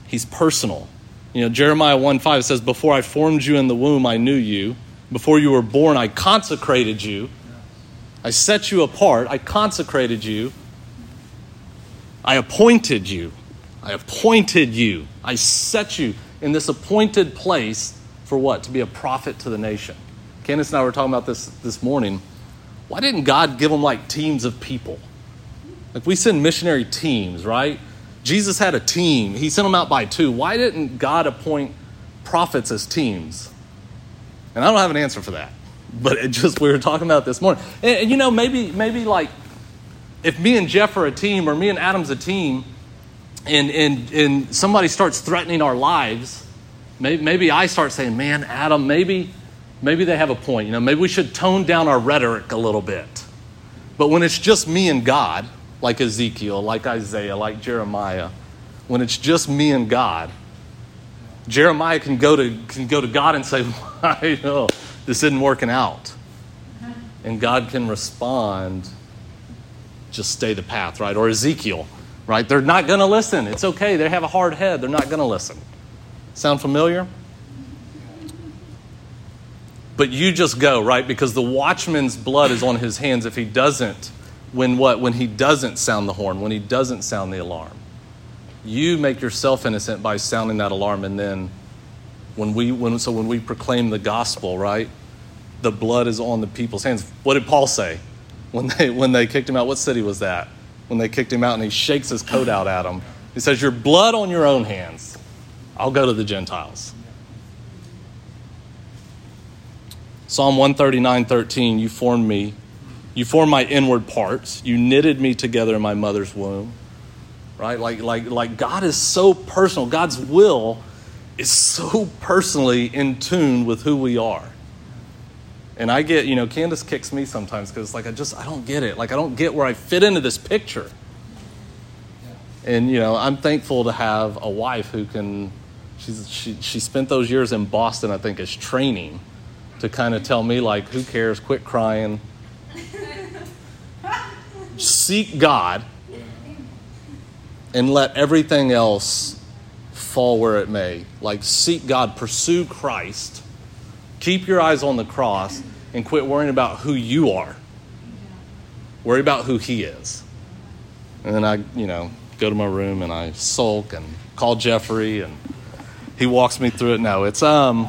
He's 0.06 0.26
personal. 0.26 0.90
You 1.34 1.42
know, 1.42 1.50
Jeremiah 1.50 1.96
1 1.96 2.20
5 2.20 2.44
says, 2.44 2.60
Before 2.60 2.94
I 2.94 3.02
formed 3.02 3.44
you 3.44 3.56
in 3.56 3.70
the 3.70 3.76
womb, 3.76 4.06
I 4.06 4.18
knew 4.18 4.36
you. 4.36 4.76
Before 5.12 5.40
you 5.40 5.52
were 5.52 5.62
born, 5.62 5.96
I 5.96 6.10
consecrated 6.10 7.02
you. 7.02 7.30
I 8.22 8.32
set 8.32 8.70
you 8.70 8.84
apart. 8.84 9.28
I 9.30 9.38
consecrated 9.38 10.26
you. 10.26 10.52
I 12.24 12.36
appointed 12.36 13.10
you. 13.10 13.32
I 13.86 13.94
appointed 13.94 14.70
you. 14.70 15.08
I 15.24 15.36
set 15.36 16.00
you 16.00 16.16
in 16.42 16.52
this 16.52 16.68
appointed 16.68 17.36
place 17.36 17.98
for 18.26 18.38
what? 18.38 18.64
To 18.64 18.72
be 18.72 18.80
a 18.80 18.88
prophet 18.88 19.40
to 19.40 19.50
the 19.50 19.58
nation. 19.58 19.96
Candace 20.44 20.70
and 20.70 20.80
I 20.80 20.84
were 20.84 20.92
talking 20.92 21.14
about 21.14 21.26
this 21.26 21.46
this 21.46 21.82
morning 21.82 22.22
why 22.88 23.00
didn't 23.00 23.24
God 23.24 23.58
give 23.58 23.72
them 23.72 23.82
like 23.82 24.08
teams 24.08 24.46
of 24.46 24.60
people? 24.60 25.00
Like 25.94 26.06
we 26.06 26.16
send 26.16 26.44
missionary 26.44 26.86
teams, 26.86 27.46
right? 27.46 27.80
Jesus 28.24 28.60
had 28.60 28.76
a 28.76 28.80
team. 28.80 29.34
He 29.34 29.50
sent 29.50 29.66
them 29.66 29.76
out 29.76 29.90
by 29.90 30.06
two. 30.06 30.32
Why 30.32 30.58
didn't 30.58 30.98
God 30.98 31.26
appoint 31.26 31.74
prophets 32.24 32.72
as 32.72 32.86
teams? 32.86 33.52
And 34.54 34.64
I 34.64 34.68
don't 34.68 34.78
have 34.80 34.92
an 34.92 34.98
answer 34.98 35.22
for 35.22 35.32
that. 35.32 35.52
But 35.96 36.18
it 36.18 36.32
just 36.32 36.60
we 36.60 36.70
were 36.70 36.78
talking 36.78 37.08
about 37.08 37.24
this 37.24 37.42
morning. 37.42 37.64
And, 37.82 38.00
and 38.00 38.12
you 38.12 38.18
know, 38.18 38.30
maybe 38.30 38.70
maybe 38.70 39.06
like 39.06 39.30
if 40.24 40.38
me 40.38 40.58
and 40.58 40.68
Jeff 40.68 40.98
are 40.98 41.06
a 41.06 41.12
team 41.12 41.48
or 41.48 41.56
me 41.56 41.70
and 41.70 41.80
Adam's 41.80 42.10
a 42.10 42.18
team 42.18 42.66
and 43.48 43.70
and 43.72 44.12
and 44.12 44.56
somebody 44.56 44.88
starts 44.88 45.22
threatening 45.22 45.62
our 45.62 45.76
lives, 45.76 46.46
maybe, 47.00 47.52
I 47.52 47.68
start 47.68 47.92
saying, 47.92 48.16
"Man, 48.18 48.44
Adam, 48.44 48.88
maybe 48.88 49.32
maybe 49.82 50.06
they 50.06 50.18
have 50.18 50.30
a 50.30 50.36
point. 50.36 50.68
You 50.68 50.74
know, 50.74 50.80
maybe 50.80 51.00
we 51.00 51.08
should 51.08 51.34
tone 51.34 51.64
down 51.64 51.88
our 51.88 52.00
rhetoric 52.00 52.52
a 52.52 52.58
little 52.58 52.82
bit. 52.82 53.26
But 53.98 54.10
when 54.10 54.24
it's 54.24 54.40
just 54.40 54.68
me 54.68 54.90
and 54.90 55.06
God, 55.06 55.46
like 55.82 56.02
Ezekiel, 56.02 56.62
like 56.62 56.86
Isaiah, 56.88 57.38
like 57.38 57.62
Jeremiah, 57.62 58.30
when 58.88 59.02
it's 59.02 59.18
just 59.18 59.48
me 59.48 59.72
and 59.72 59.90
God, 59.90 60.32
Jeremiah 61.48 62.00
can 62.00 62.18
go 62.18 62.36
to, 62.36 62.58
can 62.68 62.88
go 62.88 63.00
to 63.00 63.08
God 63.08 63.36
and 63.36 63.46
say, 63.46 63.64
Why, 64.02 64.40
know 64.44 64.68
this 65.06 65.24
isn't 65.24 65.40
working 65.40 65.70
out. 65.70 66.14
And 67.24 67.40
God 67.40 67.70
can 67.70 67.88
respond, 67.88 68.88
just 70.12 70.32
stay 70.32 70.54
the 70.54 70.64
path, 70.64 71.00
right? 71.00 71.16
Or 71.16 71.28
Ezekiel, 71.28 71.88
right? 72.28 72.48
They're 72.48 72.62
not 72.62 72.88
going 72.88 73.00
to 73.00 73.06
listen. 73.06 73.48
It's 73.48 73.64
okay. 73.64 73.96
They 73.96 74.10
have 74.10 74.24
a 74.24 74.28
hard 74.28 74.54
head. 74.54 74.82
They're 74.82 74.90
not 74.90 75.06
going 75.06 75.20
to 75.20 75.26
listen. 75.26 75.58
Sound 76.34 76.62
familiar? 76.62 77.08
But 79.98 80.10
you 80.10 80.32
just 80.32 80.60
go, 80.60 80.84
right? 80.84 81.08
Because 81.08 81.34
the 81.34 81.42
watchman's 81.42 82.18
blood 82.18 82.52
is 82.52 82.64
on 82.64 82.78
his 82.78 82.98
hands 82.98 83.26
if 83.26 83.36
he 83.36 83.46
doesn't, 83.46 84.12
when 84.52 84.78
what? 84.78 85.00
When 85.00 85.14
he 85.14 85.28
doesn't 85.28 85.78
sound 85.78 86.10
the 86.10 86.14
horn, 86.14 86.42
when 86.42 86.52
he 86.52 86.60
doesn't 86.60 87.04
sound 87.04 87.32
the 87.32 87.38
alarm. 87.38 87.78
You 88.66 88.98
make 88.98 89.22
yourself 89.22 89.66
innocent 89.66 90.02
by 90.02 90.18
sounding 90.18 90.58
that 90.58 90.72
alarm, 90.72 91.06
and 91.06 91.18
then 91.20 91.50
when 92.36 92.54
we 92.54 92.72
when 92.72 93.00
so 93.00 93.12
when 93.12 93.28
we 93.28 93.40
proclaim 93.40 93.90
the 93.90 94.00
gospel, 94.00 94.58
right? 94.58 94.90
The 95.62 95.72
blood 95.72 96.08
is 96.08 96.20
on 96.20 96.42
the 96.42 96.48
people's 96.48 96.84
hands. 96.84 97.10
What 97.24 97.36
did 97.36 97.46
Paul 97.46 97.68
say 97.68 98.00
when 98.52 98.68
they 98.68 98.90
when 98.90 99.12
they 99.12 99.28
kicked 99.28 99.50
him 99.50 99.56
out? 99.56 99.68
What 99.68 99.78
city 99.78 100.02
was 100.02 100.20
that? 100.20 100.48
When 100.88 101.00
they 101.00 101.10
kicked 101.10 101.34
him 101.34 101.44
out 101.44 101.56
and 101.56 101.64
he 101.64 101.70
shakes 101.70 102.10
his 102.10 102.22
coat 102.22 102.48
out 102.48 102.68
at 102.68 102.84
them. 102.84 103.02
He 103.34 103.40
says, 103.40 103.62
Your 103.62 103.72
blood 103.72 104.16
on 104.16 104.30
your 104.30 104.46
own 104.46 104.64
hands. 104.64 105.18
I'll 105.78 105.92
go 105.92 106.06
to 106.06 106.14
the 106.14 106.24
Gentiles. 106.24 106.94
Psalm 110.28 110.58
139 110.58 111.26
13, 111.26 111.80
you 111.80 111.90
formed 111.90 112.28
me. 112.28 112.54
You 113.14 113.26
formed 113.26 113.50
my 113.50 113.64
inward 113.64 114.08
parts. 114.08 114.64
You 114.66 114.78
knitted 114.78 115.22
me 115.22 115.34
together 115.36 115.76
in 115.76 115.82
my 115.82 115.94
mother's 115.94 116.36
womb. 116.36 116.74
Right? 117.58 117.80
Like, 117.80 118.02
like, 118.02 118.30
like 118.30 118.58
God 118.58 118.84
is 118.84 118.98
so 118.98 119.34
personal. 119.34 119.88
God's 119.88 120.20
will 120.20 120.84
is 121.38 121.50
so 121.50 122.10
personally 122.20 122.86
in 122.86 123.20
tune 123.20 123.66
with 123.66 123.84
who 123.84 123.96
we 123.96 124.18
are. 124.18 124.50
And 125.78 125.92
I 125.92 126.04
get, 126.04 126.26
you 126.26 126.36
know, 126.36 126.48
Candace 126.48 126.84
kicks 126.84 127.12
me 127.12 127.26
sometimes 127.26 127.70
because, 127.70 127.94
like, 127.94 128.08
I 128.08 128.12
just, 128.12 128.36
I 128.38 128.46
don't 128.46 128.66
get 128.66 128.84
it. 128.84 128.98
Like, 128.98 129.12
I 129.12 129.16
don't 129.16 129.36
get 129.36 129.54
where 129.54 129.66
I 129.66 129.74
fit 129.74 130.04
into 130.04 130.22
this 130.22 130.38
picture. 130.38 130.90
And, 132.66 132.90
you 132.90 133.00
know, 133.00 133.16
I'm 133.16 133.38
thankful 133.38 133.84
to 133.84 133.92
have 133.92 134.40
a 134.42 134.50
wife 134.50 134.92
who 134.92 135.06
can, 135.06 135.52
she's, 135.98 136.30
she, 136.30 136.58
she 136.62 136.80
spent 136.80 137.10
those 137.10 137.30
years 137.30 137.52
in 137.52 137.66
Boston, 137.66 138.10
I 138.10 138.18
think, 138.18 138.40
as 138.40 138.56
training 138.56 139.20
to 139.80 139.90
kind 139.90 140.16
of 140.16 140.24
tell 140.24 140.42
me, 140.42 140.62
like, 140.62 140.88
who 140.90 141.04
cares? 141.04 141.40
Quit 141.40 141.64
crying. 141.64 142.22
Seek 144.78 145.38
God 145.40 145.84
and 147.74 147.90
let 147.90 148.16
everything 148.16 148.72
else 148.72 149.40
fall 149.92 150.40
where 150.40 150.62
it 150.62 150.70
may. 150.70 151.06
Like, 151.22 151.44
seek 151.44 151.86
God, 151.86 152.16
pursue 152.16 152.66
Christ, 152.66 153.44
keep 154.26 154.48
your 154.48 154.60
eyes 154.60 154.82
on 154.82 154.96
the 154.96 155.06
cross, 155.06 155.62
and 155.94 156.04
quit 156.04 156.26
worrying 156.26 156.50
about 156.50 156.80
who 156.80 156.94
you 156.94 157.30
are. 157.30 157.56
Worry 159.04 159.20
about 159.20 159.46
who 159.46 159.60
He 159.60 159.84
is. 159.84 160.24
And 161.24 161.36
then 161.36 161.46
I, 161.46 161.64
you 161.76 161.86
know, 161.86 162.10
go 162.40 162.50
to 162.50 162.56
my 162.56 162.66
room 162.66 163.04
and 163.04 163.14
I 163.14 163.34
sulk 163.34 163.94
and 163.94 164.04
call 164.36 164.56
Jeffrey 164.56 165.22
and 165.22 165.38
he 166.18 166.26
walks 166.26 166.60
me 166.60 166.70
through 166.72 166.96
it. 166.96 167.00
No, 167.00 167.24
it's 167.24 167.44
um 167.44 167.88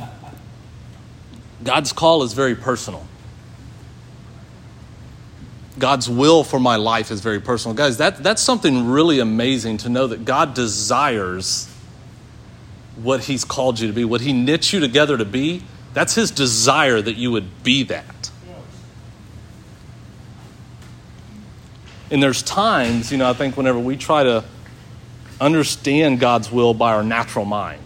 God's 1.64 1.92
call 1.92 2.22
is 2.22 2.34
very 2.34 2.54
personal. 2.54 3.06
God's 5.78 6.08
will 6.08 6.44
for 6.44 6.60
my 6.60 6.76
life 6.76 7.10
is 7.10 7.20
very 7.20 7.40
personal. 7.40 7.74
Guys, 7.74 7.98
that, 7.98 8.22
that's 8.22 8.40
something 8.40 8.88
really 8.88 9.20
amazing 9.20 9.78
to 9.78 9.88
know 9.88 10.06
that 10.06 10.24
God 10.24 10.54
desires 10.54 11.70
what 13.02 13.24
He's 13.24 13.44
called 13.44 13.80
you 13.80 13.88
to 13.88 13.92
be, 13.92 14.04
what 14.04 14.22
He 14.22 14.32
knit 14.32 14.72
you 14.72 14.80
together 14.80 15.18
to 15.18 15.24
be. 15.24 15.62
That's 15.96 16.14
His 16.14 16.30
desire 16.30 17.00
that 17.00 17.16
you 17.16 17.30
would 17.30 17.62
be 17.62 17.84
that. 17.84 18.30
And 22.10 22.22
there's 22.22 22.42
times, 22.42 23.10
you 23.10 23.16
know, 23.16 23.30
I 23.30 23.32
think 23.32 23.56
whenever 23.56 23.78
we 23.78 23.96
try 23.96 24.22
to 24.22 24.44
understand 25.40 26.20
God's 26.20 26.52
will 26.52 26.74
by 26.74 26.92
our 26.92 27.02
natural 27.02 27.46
mind, 27.46 27.80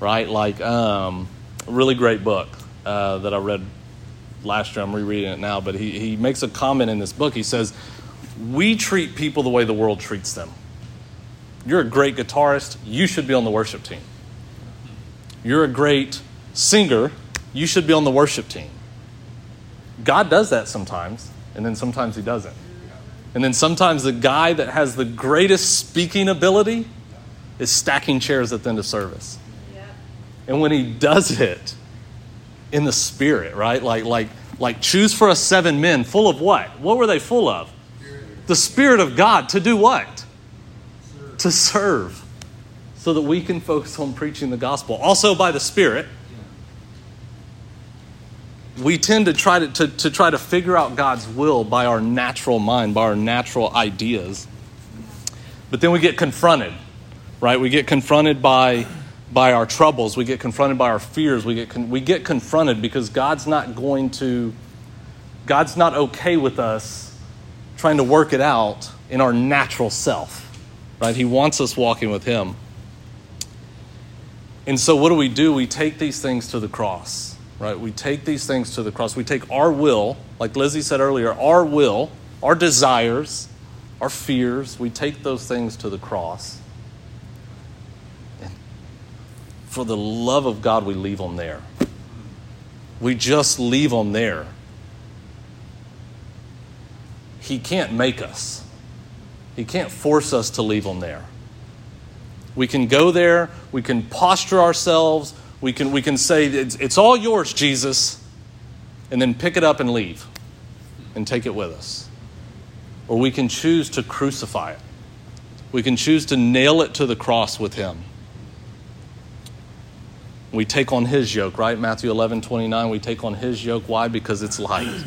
right? 0.00 0.26
Like, 0.26 0.62
um, 0.62 1.28
really 1.66 1.94
great 1.94 2.24
book 2.24 2.48
uh, 2.86 3.18
that 3.18 3.34
I 3.34 3.36
read 3.36 3.60
last 4.42 4.74
year. 4.74 4.82
I'm 4.82 4.96
rereading 4.96 5.32
it 5.32 5.38
now, 5.38 5.60
but 5.60 5.74
he, 5.74 5.98
he 5.98 6.16
makes 6.16 6.42
a 6.42 6.48
comment 6.48 6.90
in 6.90 6.98
this 6.98 7.12
book. 7.12 7.34
He 7.34 7.42
says, 7.42 7.74
We 8.50 8.74
treat 8.74 9.16
people 9.16 9.42
the 9.42 9.50
way 9.50 9.64
the 9.64 9.74
world 9.74 10.00
treats 10.00 10.32
them. 10.32 10.48
You're 11.66 11.80
a 11.80 11.84
great 11.84 12.16
guitarist, 12.16 12.78
you 12.86 13.06
should 13.06 13.26
be 13.26 13.34
on 13.34 13.44
the 13.44 13.50
worship 13.50 13.82
team. 13.82 14.00
You're 15.44 15.64
a 15.64 15.68
great 15.68 16.22
singer, 16.52 17.12
you 17.52 17.66
should 17.66 17.86
be 17.86 17.92
on 17.92 18.04
the 18.04 18.10
worship 18.10 18.48
team. 18.48 18.70
God 20.04 20.30
does 20.30 20.50
that 20.50 20.68
sometimes, 20.68 21.30
and 21.54 21.64
then 21.64 21.74
sometimes 21.74 22.16
He 22.16 22.22
doesn't. 22.22 22.54
And 23.34 23.44
then 23.44 23.52
sometimes 23.52 24.02
the 24.02 24.12
guy 24.12 24.52
that 24.52 24.70
has 24.70 24.96
the 24.96 25.04
greatest 25.04 25.78
speaking 25.78 26.28
ability 26.28 26.86
is 27.58 27.70
stacking 27.70 28.18
chairs 28.18 28.52
at 28.52 28.62
the 28.64 28.70
end 28.70 28.78
of 28.78 28.86
service. 28.86 29.38
And 30.48 30.60
when 30.60 30.72
he 30.72 30.92
does 30.92 31.40
it 31.40 31.76
in 32.72 32.82
the 32.84 32.92
spirit, 32.92 33.54
right? 33.54 33.80
Like, 33.80 34.04
like, 34.04 34.28
like 34.58 34.80
choose 34.80 35.14
for 35.14 35.28
us 35.28 35.38
seven 35.38 35.80
men 35.80 36.02
full 36.02 36.28
of 36.28 36.40
what? 36.40 36.80
What 36.80 36.96
were 36.96 37.06
they 37.06 37.20
full 37.20 37.48
of? 37.48 37.70
The 38.46 38.56
Spirit 38.56 38.98
of 38.98 39.14
God 39.14 39.50
to 39.50 39.60
do 39.60 39.76
what? 39.76 40.24
Serve. 41.02 41.38
To 41.38 41.50
serve. 41.52 42.24
So 42.96 43.14
that 43.14 43.22
we 43.22 43.42
can 43.42 43.60
focus 43.60 43.96
on 44.00 44.12
preaching 44.12 44.50
the 44.50 44.56
gospel. 44.56 44.96
Also 44.96 45.36
by 45.36 45.52
the 45.52 45.60
Spirit. 45.60 46.06
We 48.78 48.98
tend 48.98 49.26
to 49.26 49.32
try 49.32 49.58
to, 49.58 49.68
to, 49.68 49.88
to 49.88 50.10
try 50.10 50.30
to 50.30 50.38
figure 50.38 50.76
out 50.76 50.96
God's 50.96 51.26
will 51.28 51.64
by 51.64 51.86
our 51.86 52.00
natural 52.00 52.58
mind, 52.58 52.94
by 52.94 53.02
our 53.02 53.16
natural 53.16 53.74
ideas. 53.74 54.46
But 55.70 55.80
then 55.80 55.90
we 55.92 55.98
get 55.98 56.16
confronted, 56.16 56.72
right? 57.40 57.58
We 57.60 57.68
get 57.68 57.86
confronted 57.86 58.40
by 58.40 58.86
by 59.32 59.52
our 59.52 59.66
troubles, 59.66 60.16
we 60.16 60.24
get 60.24 60.40
confronted 60.40 60.76
by 60.76 60.90
our 60.90 60.98
fears, 60.98 61.44
we 61.44 61.54
get, 61.54 61.76
we 61.76 62.00
get 62.00 62.24
confronted 62.24 62.82
because 62.82 63.08
God's 63.08 63.46
not 63.46 63.76
going 63.76 64.10
to, 64.10 64.52
God's 65.46 65.76
not 65.76 65.94
okay 65.94 66.36
with 66.36 66.58
us 66.58 67.16
trying 67.76 67.96
to 67.98 68.04
work 68.04 68.32
it 68.32 68.40
out 68.40 68.90
in 69.08 69.20
our 69.20 69.32
natural 69.32 69.88
self, 69.88 70.58
right? 71.00 71.14
He 71.14 71.24
wants 71.24 71.60
us 71.60 71.76
walking 71.76 72.10
with 72.10 72.24
Him. 72.24 72.56
And 74.66 74.78
so, 74.78 74.96
what 74.96 75.08
do 75.08 75.14
we 75.14 75.28
do? 75.28 75.52
We 75.52 75.66
take 75.66 75.98
these 75.98 76.20
things 76.20 76.48
to 76.48 76.60
the 76.60 76.68
cross, 76.68 77.36
right? 77.60 77.78
We 77.78 77.92
take 77.92 78.24
these 78.24 78.46
things 78.46 78.74
to 78.74 78.82
the 78.82 78.90
cross. 78.90 79.14
We 79.14 79.22
take 79.22 79.48
our 79.52 79.70
will, 79.70 80.16
like 80.40 80.56
Lizzie 80.56 80.82
said 80.82 80.98
earlier, 80.98 81.32
our 81.32 81.64
will, 81.64 82.10
our 82.42 82.56
desires, 82.56 83.48
our 84.00 84.08
fears, 84.08 84.80
we 84.80 84.90
take 84.90 85.22
those 85.22 85.46
things 85.46 85.76
to 85.76 85.90
the 85.90 85.98
cross 85.98 86.58
And 88.40 88.50
for 89.66 89.84
the 89.84 89.96
love 89.96 90.46
of 90.46 90.62
God, 90.62 90.86
we 90.86 90.94
leave 90.94 91.18
them 91.18 91.36
there. 91.36 91.60
We 92.98 93.14
just 93.14 93.58
leave 93.58 93.90
them 93.90 94.12
there. 94.12 94.46
He 97.40 97.58
can't 97.58 97.92
make 97.92 98.22
us, 98.22 98.64
He 99.56 99.64
can't 99.64 99.90
force 99.90 100.32
us 100.32 100.50
to 100.50 100.62
leave 100.62 100.84
them 100.84 101.00
there. 101.00 101.24
We 102.54 102.66
can 102.66 102.86
go 102.86 103.10
there, 103.10 103.50
we 103.70 103.82
can 103.82 104.02
posture 104.02 104.60
ourselves, 104.60 105.34
we 105.60 105.72
can, 105.72 105.92
we 105.92 106.02
can 106.02 106.16
say, 106.16 106.46
it's, 106.46 106.98
all 106.98 107.16
yours, 107.16 107.52
Jesus, 107.52 108.22
and 109.10 109.20
then 109.20 109.34
pick 109.34 109.56
it 109.56 109.64
up 109.64 109.80
and 109.80 109.92
leave 109.92 110.26
and 111.14 111.26
take 111.26 111.46
it 111.46 111.54
with 111.54 111.72
us. 111.72 112.08
Or 113.08 113.18
we 113.18 113.30
can 113.30 113.48
choose 113.48 113.90
to 113.90 114.02
crucify 114.02 114.72
it. 114.72 114.80
We 115.72 115.82
can 115.82 115.96
choose 115.96 116.26
to 116.26 116.36
nail 116.36 116.80
it 116.82 116.94
to 116.94 117.06
the 117.06 117.16
cross 117.16 117.60
with 117.60 117.74
Him. 117.74 117.98
We 120.52 120.64
take 120.64 120.92
on 120.92 121.04
his 121.04 121.34
yoke, 121.34 121.58
right? 121.58 121.78
Matthew 121.78 122.10
11, 122.10 122.40
29. 122.40 122.90
We 122.90 122.98
take 122.98 123.22
on 123.22 123.34
his 123.34 123.64
yoke. 123.64 123.84
Why? 123.86 124.08
Because 124.08 124.42
it's 124.42 124.58
light. 124.58 125.04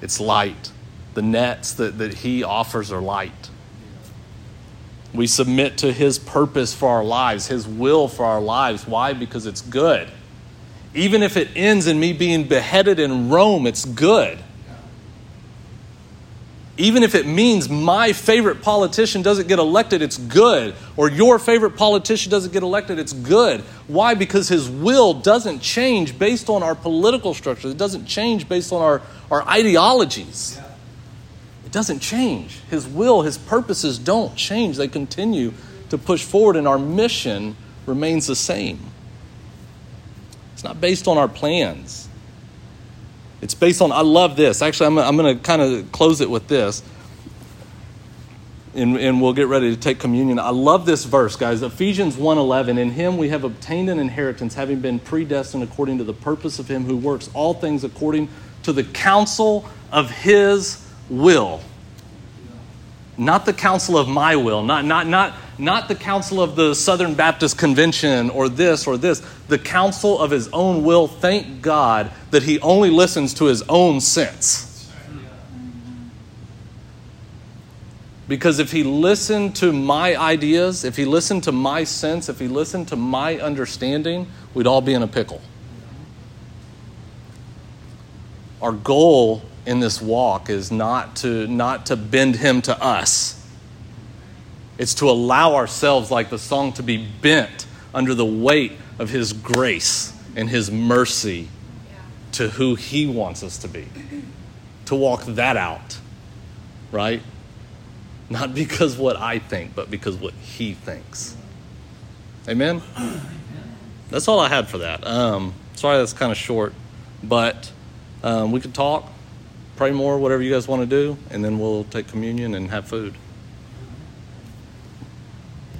It's 0.00 0.18
light. 0.18 0.72
The 1.14 1.22
nets 1.22 1.74
that, 1.74 1.98
that 1.98 2.14
he 2.14 2.42
offers 2.42 2.90
are 2.90 3.00
light. 3.00 3.50
We 5.14 5.26
submit 5.26 5.78
to 5.78 5.92
his 5.92 6.18
purpose 6.18 6.74
for 6.74 6.88
our 6.88 7.04
lives, 7.04 7.46
his 7.46 7.66
will 7.66 8.08
for 8.08 8.24
our 8.24 8.40
lives. 8.40 8.86
Why? 8.86 9.12
Because 9.12 9.46
it's 9.46 9.62
good. 9.62 10.08
Even 10.94 11.22
if 11.22 11.36
it 11.36 11.48
ends 11.54 11.86
in 11.86 11.98
me 12.00 12.12
being 12.12 12.44
beheaded 12.44 12.98
in 12.98 13.28
Rome, 13.28 13.66
it's 13.66 13.84
good 13.84 14.38
even 16.78 17.02
if 17.02 17.14
it 17.14 17.26
means 17.26 17.68
my 17.68 18.12
favorite 18.12 18.60
politician 18.60 19.22
doesn't 19.22 19.48
get 19.48 19.58
elected, 19.58 20.02
it's 20.02 20.18
good. 20.18 20.74
Or 20.96 21.10
your 21.10 21.38
favorite 21.38 21.76
politician 21.76 22.30
doesn't 22.30 22.52
get 22.52 22.62
elected, 22.62 22.98
it's 22.98 23.12
good. 23.12 23.62
Why? 23.86 24.14
Because 24.14 24.48
his 24.48 24.68
will 24.68 25.14
doesn't 25.14 25.60
change 25.60 26.18
based 26.18 26.50
on 26.50 26.62
our 26.62 26.74
political 26.74 27.32
structure, 27.32 27.68
it 27.68 27.78
doesn't 27.78 28.06
change 28.06 28.48
based 28.48 28.72
on 28.72 28.82
our, 28.82 29.02
our 29.30 29.42
ideologies. 29.48 30.58
It 30.58 30.65
doesn't 31.76 32.00
change. 32.00 32.60
His 32.70 32.86
will, 32.86 33.20
his 33.20 33.36
purposes 33.36 33.98
don't 33.98 34.34
change, 34.34 34.78
they 34.78 34.88
continue 34.88 35.52
to 35.90 35.98
push 35.98 36.24
forward, 36.24 36.56
and 36.56 36.66
our 36.66 36.78
mission 36.78 37.54
remains 37.84 38.26
the 38.26 38.34
same. 38.34 38.80
It's 40.54 40.64
not 40.64 40.80
based 40.80 41.06
on 41.06 41.18
our 41.18 41.28
plans. 41.28 42.08
It's 43.42 43.52
based 43.52 43.82
on, 43.82 43.92
I 43.92 44.00
love 44.00 44.38
this. 44.38 44.62
Actually, 44.62 44.86
I'm, 44.86 44.98
I'm 44.98 45.16
going 45.18 45.36
to 45.36 45.42
kind 45.42 45.60
of 45.60 45.92
close 45.92 46.22
it 46.22 46.30
with 46.30 46.48
this. 46.48 46.82
And, 48.74 48.96
and, 48.96 49.20
we'll 49.20 49.34
get 49.34 49.48
ready 49.48 49.74
to 49.74 49.78
take 49.78 49.98
communion. 49.98 50.38
I 50.38 50.50
love 50.50 50.86
this 50.86 51.04
verse, 51.04 51.36
guys. 51.36 51.62
Ephesians 51.62 52.16
1:11. 52.16 52.78
In 52.78 52.90
him 52.90 53.18
we 53.18 53.28
have 53.30 53.44
obtained 53.44 53.88
an 53.88 53.98
inheritance, 53.98 54.54
having 54.54 54.80
been 54.80 54.98
predestined 54.98 55.62
according 55.62 55.96
to 55.98 56.04
the 56.04 56.12
purpose 56.12 56.58
of 56.58 56.68
him 56.68 56.84
who 56.84 56.96
works 56.96 57.30
all 57.32 57.54
things 57.54 57.84
according 57.84 58.28
to 58.64 58.74
the 58.74 58.84
counsel 58.84 59.66
of 59.92 60.10
his 60.10 60.85
will. 61.08 61.60
Not 63.18 63.46
the 63.46 63.52
counsel 63.52 63.96
of 63.96 64.08
my 64.08 64.36
will, 64.36 64.62
not, 64.62 64.84
not, 64.84 65.06
not, 65.06 65.34
not 65.58 65.88
the 65.88 65.94
counsel 65.94 66.42
of 66.42 66.54
the 66.54 66.74
Southern 66.74 67.14
Baptist 67.14 67.56
Convention 67.56 68.28
or 68.28 68.48
this 68.48 68.86
or 68.86 68.98
this, 68.98 69.20
the 69.48 69.58
counsel 69.58 70.18
of 70.18 70.30
his 70.30 70.48
own 70.48 70.84
will. 70.84 71.08
Thank 71.08 71.62
God 71.62 72.10
that 72.30 72.42
he 72.42 72.60
only 72.60 72.90
listens 72.90 73.32
to 73.34 73.46
his 73.46 73.62
own 73.68 74.00
sense. 74.00 74.66
Because 78.28 78.58
if 78.58 78.72
he 78.72 78.82
listened 78.82 79.54
to 79.56 79.72
my 79.72 80.16
ideas, 80.16 80.84
if 80.84 80.96
he 80.96 81.04
listened 81.04 81.44
to 81.44 81.52
my 81.52 81.84
sense, 81.84 82.28
if 82.28 82.40
he 82.40 82.48
listened 82.48 82.88
to 82.88 82.96
my 82.96 83.38
understanding, 83.38 84.26
we'd 84.52 84.66
all 84.66 84.80
be 84.80 84.94
in 84.94 85.02
a 85.02 85.06
pickle. 85.06 85.40
Our 88.60 88.72
goal 88.72 89.42
in 89.66 89.80
this 89.80 90.00
walk 90.00 90.48
is 90.48 90.70
not 90.70 91.16
to, 91.16 91.46
not 91.46 91.86
to 91.86 91.96
bend 91.96 92.36
him 92.36 92.62
to 92.62 92.82
us 92.82 93.36
it's 94.78 94.94
to 94.94 95.08
allow 95.08 95.54
ourselves, 95.54 96.10
like 96.10 96.30
the 96.30 96.38
song, 96.38 96.72
to 96.74 96.82
be 96.82 96.96
bent 96.98 97.66
under 97.94 98.14
the 98.14 98.26
weight 98.26 98.72
of 98.98 99.10
His 99.10 99.32
grace 99.32 100.12
and 100.34 100.50
His 100.50 100.70
mercy 100.70 101.48
to 102.32 102.48
who 102.48 102.74
He 102.74 103.06
wants 103.06 103.42
us 103.42 103.58
to 103.58 103.68
be. 103.68 103.86
To 104.86 104.94
walk 104.94 105.24
that 105.24 105.56
out, 105.56 105.98
right? 106.92 107.22
Not 108.28 108.54
because 108.54 108.96
what 108.96 109.16
I 109.16 109.38
think, 109.38 109.74
but 109.74 109.90
because 109.90 110.16
what 110.16 110.34
He 110.34 110.74
thinks. 110.74 111.36
Amen? 112.48 112.82
That's 114.10 114.28
all 114.28 114.38
I 114.38 114.48
had 114.48 114.68
for 114.68 114.78
that. 114.78 115.06
Um, 115.06 115.54
sorry 115.74 115.98
that's 115.98 116.12
kind 116.12 116.30
of 116.30 116.38
short, 116.38 116.74
but 117.24 117.72
um, 118.22 118.52
we 118.52 118.60
could 118.60 118.74
talk, 118.74 119.10
pray 119.76 119.92
more, 119.92 120.18
whatever 120.18 120.42
you 120.42 120.52
guys 120.52 120.66
want 120.66 120.82
to 120.82 120.86
do, 120.86 121.16
and 121.30 121.44
then 121.44 121.58
we'll 121.58 121.84
take 121.84 122.08
communion 122.08 122.54
and 122.54 122.70
have 122.70 122.88
food. 122.88 123.14